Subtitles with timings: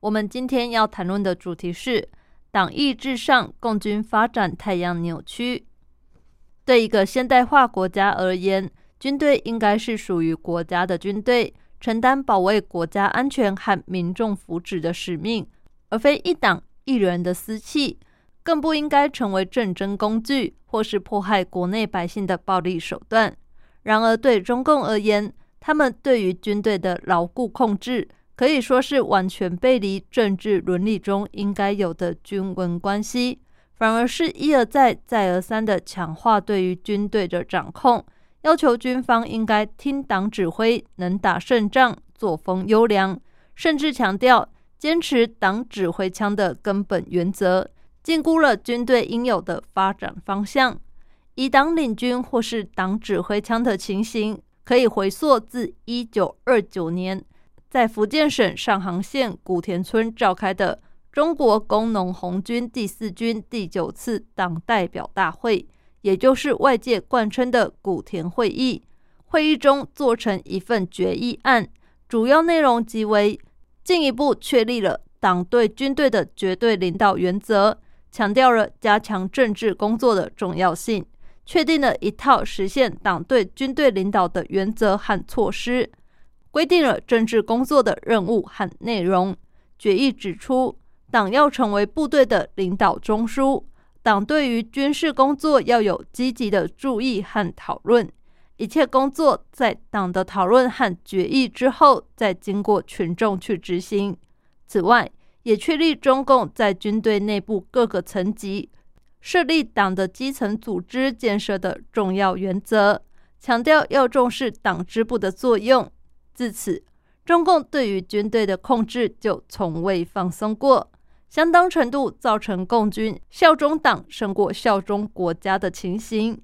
[0.00, 2.08] 我们今天要谈论的主题是
[2.52, 5.66] 党意至上，共军发展太阳扭曲。
[6.64, 15.44] 对一个现代化国家而言，军队应该是属于国家的军队，承担保卫国家安全和民众福祉的使命，
[15.88, 17.98] 而非一党一人的私器，
[18.44, 23.36] 更不应该成为战争工具或是迫害国内百姓的暴力手段。
[23.82, 28.06] 然而，对中共而言，他们对于军队的牢固控制，
[28.38, 33.40] 可以说是完全背离政治伦理中应该有的军文关系，
[33.74, 38.06] 反而是一而再、再而三的强化对于军队的掌控，
[38.42, 43.20] 要求军方应该听党指挥，能打胜仗，作风优良，
[43.56, 47.68] 甚至强调坚持党指挥枪的根本原则，
[48.04, 50.78] 禁锢了军队应有的发展方向。
[51.34, 57.24] 以党领军或是党指挥枪的情形，可以回溯自一九二九年，
[57.70, 60.80] 在福建省上杭县古田村召开的
[61.12, 65.66] 中国工农红军第四军第九次党代表大会，
[66.02, 68.82] 也就是外界贯称的古田会议。
[69.26, 71.68] 会议中做成一份决议案，
[72.08, 73.38] 主要内容即为
[73.84, 77.78] 进一步确立了党对军队的绝对领导原则，
[78.10, 81.04] 强调了加强政治工作的重要性。
[81.44, 85.90] 确定了一套实现党对军队领导的原则和措施，
[86.58, 89.32] 规定了政治工作的任务和内容。
[89.78, 90.76] 决议指出，
[91.08, 93.62] 党要成为部队的领导中枢，
[94.02, 98.10] 党对于军事工作要有积极的注意和讨论，
[98.56, 104.16] 一切工作在党的讨论和决议之后，再经过群众去执行。
[104.66, 105.08] 此外，
[105.44, 108.68] 也确立中共在军队内部各个层级。
[109.20, 113.00] 设立党的基层组织建设的重要原则，
[113.38, 115.88] 强调要重视党支部的作用。
[116.38, 116.84] 自此，
[117.24, 120.88] 中共对于军队的控制就从未放松过，
[121.28, 126.40] 相当程度造成共军效忠党胜过效忠国家的情形。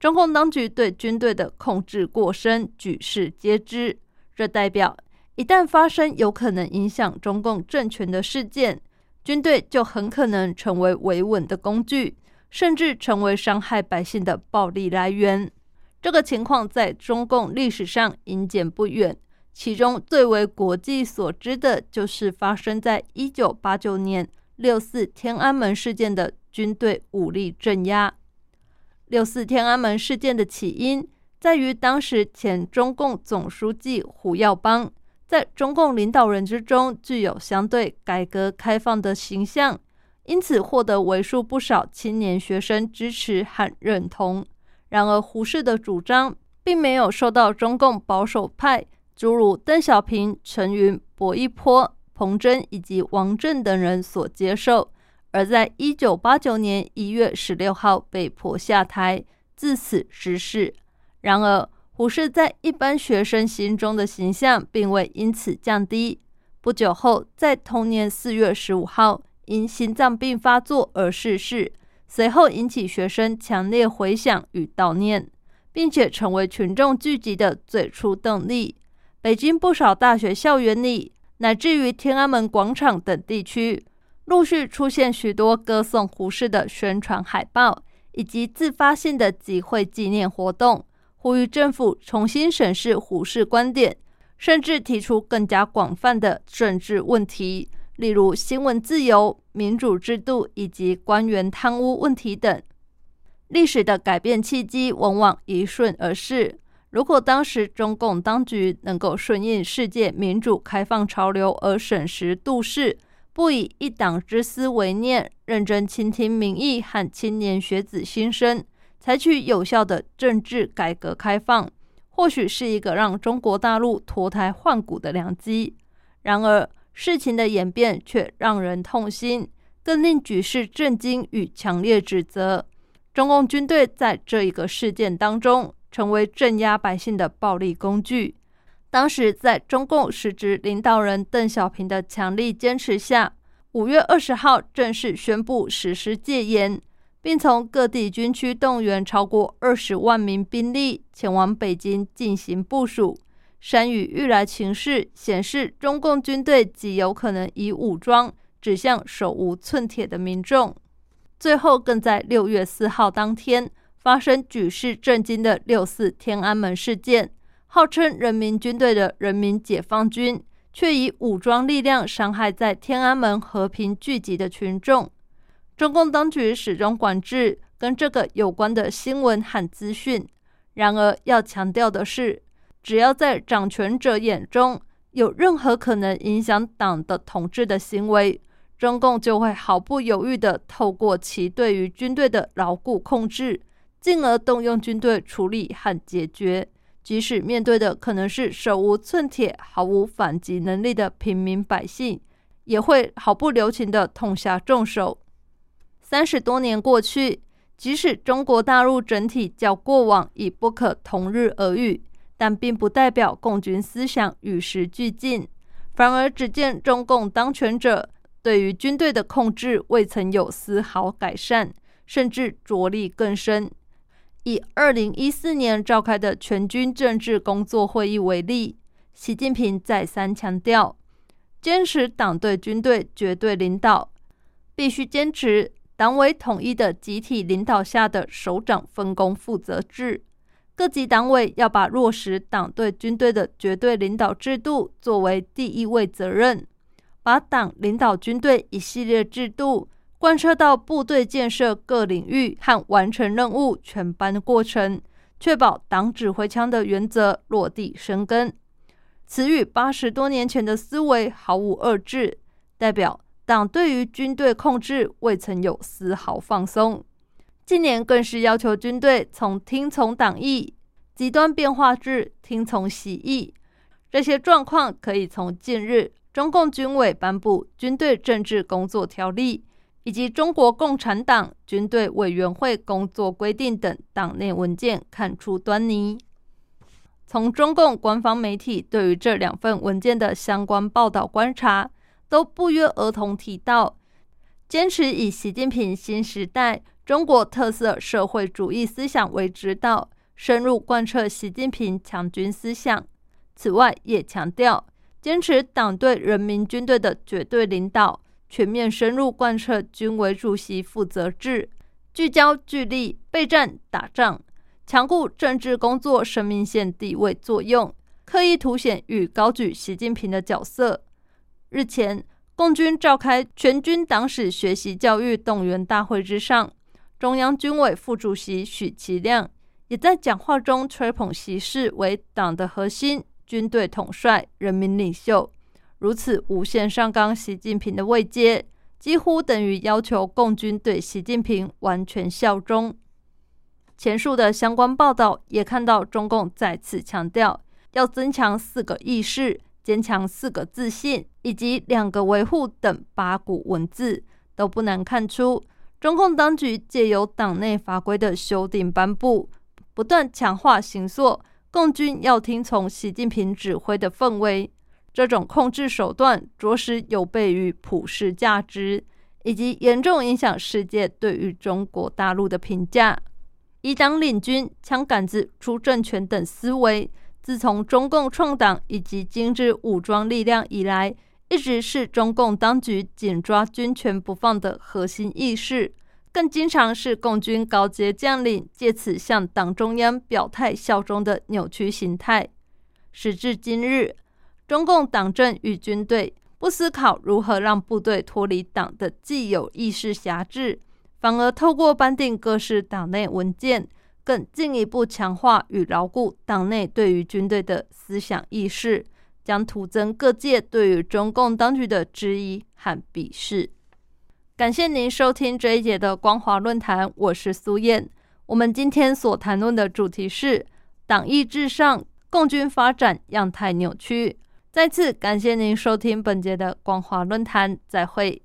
[0.00, 3.96] 中共当局对军队的控制过深，举世皆知。
[4.34, 4.96] 这代表，
[5.36, 8.80] 一旦发生有可能影响中共政权的事件。
[9.22, 12.16] 军队就很可能成为维稳的工具，
[12.50, 15.48] 甚至成为伤害百姓的暴力来源。
[16.00, 19.16] 这个情况在中共历史上因见不远，
[19.52, 28.14] 其中最为国际所知的就是发生在一九八九年六四天安门事件的军队武力镇压。
[29.06, 31.08] 六四天安门事件的起因
[31.40, 34.92] 在于当时前中共总书记胡耀邦。
[35.26, 39.78] 在中共领导人之中，具有相对改革开放的形象，
[40.24, 44.46] 因此获得为数不少青年学生支持和认同。
[44.88, 48.84] 然而，胡适的主张并没有受到中共保守派，
[49.14, 54.90] 诸如邓小平、陈云、薄一波、彭真以及王震等人所接受，
[55.32, 60.72] 而在一九八九年一月十六号被迫下台，自此失势。
[61.20, 66.20] 然而，胡适在一般学生心中的形象并未因此降低。
[66.60, 71.72] 不久后，在同年四月十五号因心脏病发作而逝世，
[72.08, 75.30] 随后引起学生强烈回响与悼念，
[75.72, 78.74] 并且成为群众聚集的最初动力。
[79.20, 83.84] 北京不少大学校园里，乃至于天安门广场等地区，
[84.24, 90.84] 陆续出现许多歌颂胡适的宣传海报，以及自发性的集会纪念活动。
[91.16, 93.96] 呼吁政府重新审视胡适观点，
[94.38, 102.62] 甚至提出更加广泛的政治问题，例如新闻自由、民主制度以及官员贪污问题等。
[103.48, 106.58] 历史的改变契机往往一瞬而逝。
[106.90, 112.96] 如果当时中共当局能够顺应世界民主开放潮流而审时度势，
[113.32, 118.64] 不以一党之私为念，认真倾听民意和青年学子心声。
[119.00, 121.68] 采取有效的政治改革开放，
[122.10, 125.76] 或许是一个让中国大陆脱胎换骨的良机。
[126.22, 126.68] 然而，
[127.00, 129.48] 事情的演变却让人痛心，
[129.84, 132.66] 更令举世震惊与强烈指责。
[133.14, 138.34] 中共军队在这一个事件当中，成为镇压百姓的暴力工具。
[138.90, 143.32] 当时在中共实职领导人邓小平的强力坚持下，
[143.72, 146.82] 五月二十号正式宣布实施戒严，
[147.22, 153.16] 并从各地军区动员超过二十万名兵力前往北京进行部署。
[153.60, 160.74] 山雨欲来情势显示，中共军队极有可能以武装指向手无寸铁的民众。
[161.38, 167.30] 最后，更在六月四号当天发生举世震惊的六四天安门事件。
[167.66, 175.10] 号称人民军队的人民解放军，却以武装力量伤害在天安门和平聚集的群众。
[175.76, 180.26] 中共当局始终管制跟这个有关的新闻和资讯。
[180.74, 182.42] 然而，要强调的是，
[182.88, 184.80] 只要在掌权者眼中
[185.10, 188.40] 有任何可能影响党的统治的行为，
[188.78, 193.60] 中共就会毫不犹豫地透过其对于军队的牢固控制，
[194.00, 196.66] 进而动用军队处理和解决。
[197.02, 202.18] 即使面对的可能是手无寸铁、毫无反击能力的平民百姓，
[202.64, 205.18] 也会毫不留情地痛下重手。
[206.00, 207.42] 三十多年过去，
[207.76, 212.02] 即使中国大陆整体较过往已不可同日而语，
[212.38, 215.46] 但并不代表共军思想与时俱进。
[215.92, 218.08] 反而只见中共当权者
[218.40, 221.74] 对于军队的控制未曾有丝毫改善，
[222.06, 223.70] 甚至着力更深。
[224.44, 228.78] 以二零一四年召开的全军政治工作会议为例，
[229.12, 230.96] 习近平再三强调，
[231.60, 234.12] 坚持党对军队绝对领导，
[234.76, 240.22] 必须坚持党委统一的集体领导下的首长分工负责制。
[240.78, 246.64] 各级党委要把落实党对军队的绝对领导制度作为第一位责任，
[247.20, 249.88] 把党领导军队一系列制度。
[250.18, 255.00] 贯彻到部队建设各领域和完成任务全班的过程，
[255.40, 258.52] 确保党指挥枪的原则落地生根。
[259.26, 262.38] 此与八十多年前的思维毫无二致，
[262.76, 267.04] 代表党对于军队控制未曾有丝毫放松。
[267.68, 270.72] 近年更是要求军队从听从党意
[271.14, 273.52] 极端变化至听从习意。
[274.10, 279.58] 这些状况可以从近日中共军委颁布《军队政治工作条例》。
[280.04, 286.16] 以及中国共产党军队委员会工作规定等党内文件看出端倪。
[287.26, 291.90] 从中共官方媒体对于这两份文件的相关报道观察，
[292.26, 293.98] 都不约而同提到，
[294.66, 303.02] 坚持以习近平新时代中国特色社会主义思想为指导，深入贯彻习近平强军思想。
[303.56, 304.86] 此外，也强调
[305.18, 308.20] 坚持党对人民军队的绝对领导。
[308.50, 311.70] 全面深入贯彻军委主席负责制，
[312.12, 314.38] 聚焦聚力备战打仗，
[314.86, 317.94] 强固政治工作生命线地位作用，
[318.26, 321.02] 刻意凸显与高举习近平的角色。
[321.70, 322.22] 日前，
[322.54, 326.70] 共军召开全军党史学习教育动员大会之上，
[327.18, 329.50] 中央军委副主席许其亮
[329.88, 335.52] 也在讲话中吹捧习氏为党的核心、军队统帅、人民领袖。
[335.98, 338.64] 如此无限上纲习近平的位阶，
[339.00, 342.96] 几乎等于要求共军对习近平完全效忠。
[343.96, 347.60] 前述的相关报道也看到，中共再次强调
[347.94, 354.22] 要增强四个意识、坚强四个自信以及两个维护等八股文字，
[354.54, 355.64] 都不难看出，
[356.00, 359.50] 中共当局借由党内法规的修订颁布，
[359.94, 361.40] 不断强化行塑
[361.72, 364.70] 共军要听从习近平指挥的氛围。
[365.12, 369.04] 这种控制手段着实有悖于普世价值，
[369.42, 373.18] 以及严重影响世界对于中国大陆的评价。
[373.80, 377.10] 以党领军、枪杆子出政权等思维，
[377.42, 381.12] 自从中共创党以及精致武装力量以来，
[381.48, 385.94] 一直是中共当局紧抓军权不放的核心意识，
[386.32, 392.48] 更经常是共军高阶将领借此向党中央表态效忠的扭曲形态。
[393.12, 394.14] 时至今日。
[394.66, 400.78] 中共党政与军队不思考如何让部队脱离党的既有意识辖制，
[401.18, 403.88] 反而透过颁定各式党内文件，
[404.22, 409.02] 更进一步强化与牢固党内对于军队的思想意识，
[409.48, 413.70] 将徒增各界对于中共当局的质疑和鄙视。
[414.54, 418.06] 感谢您收听这一节的光华论坛，我是苏燕。
[418.44, 420.66] 我们今天所谈论的主题是
[421.06, 424.38] 党意至上，共军发展样态扭曲。
[424.70, 428.42] 再次感谢您收听本节的光华论坛，再会。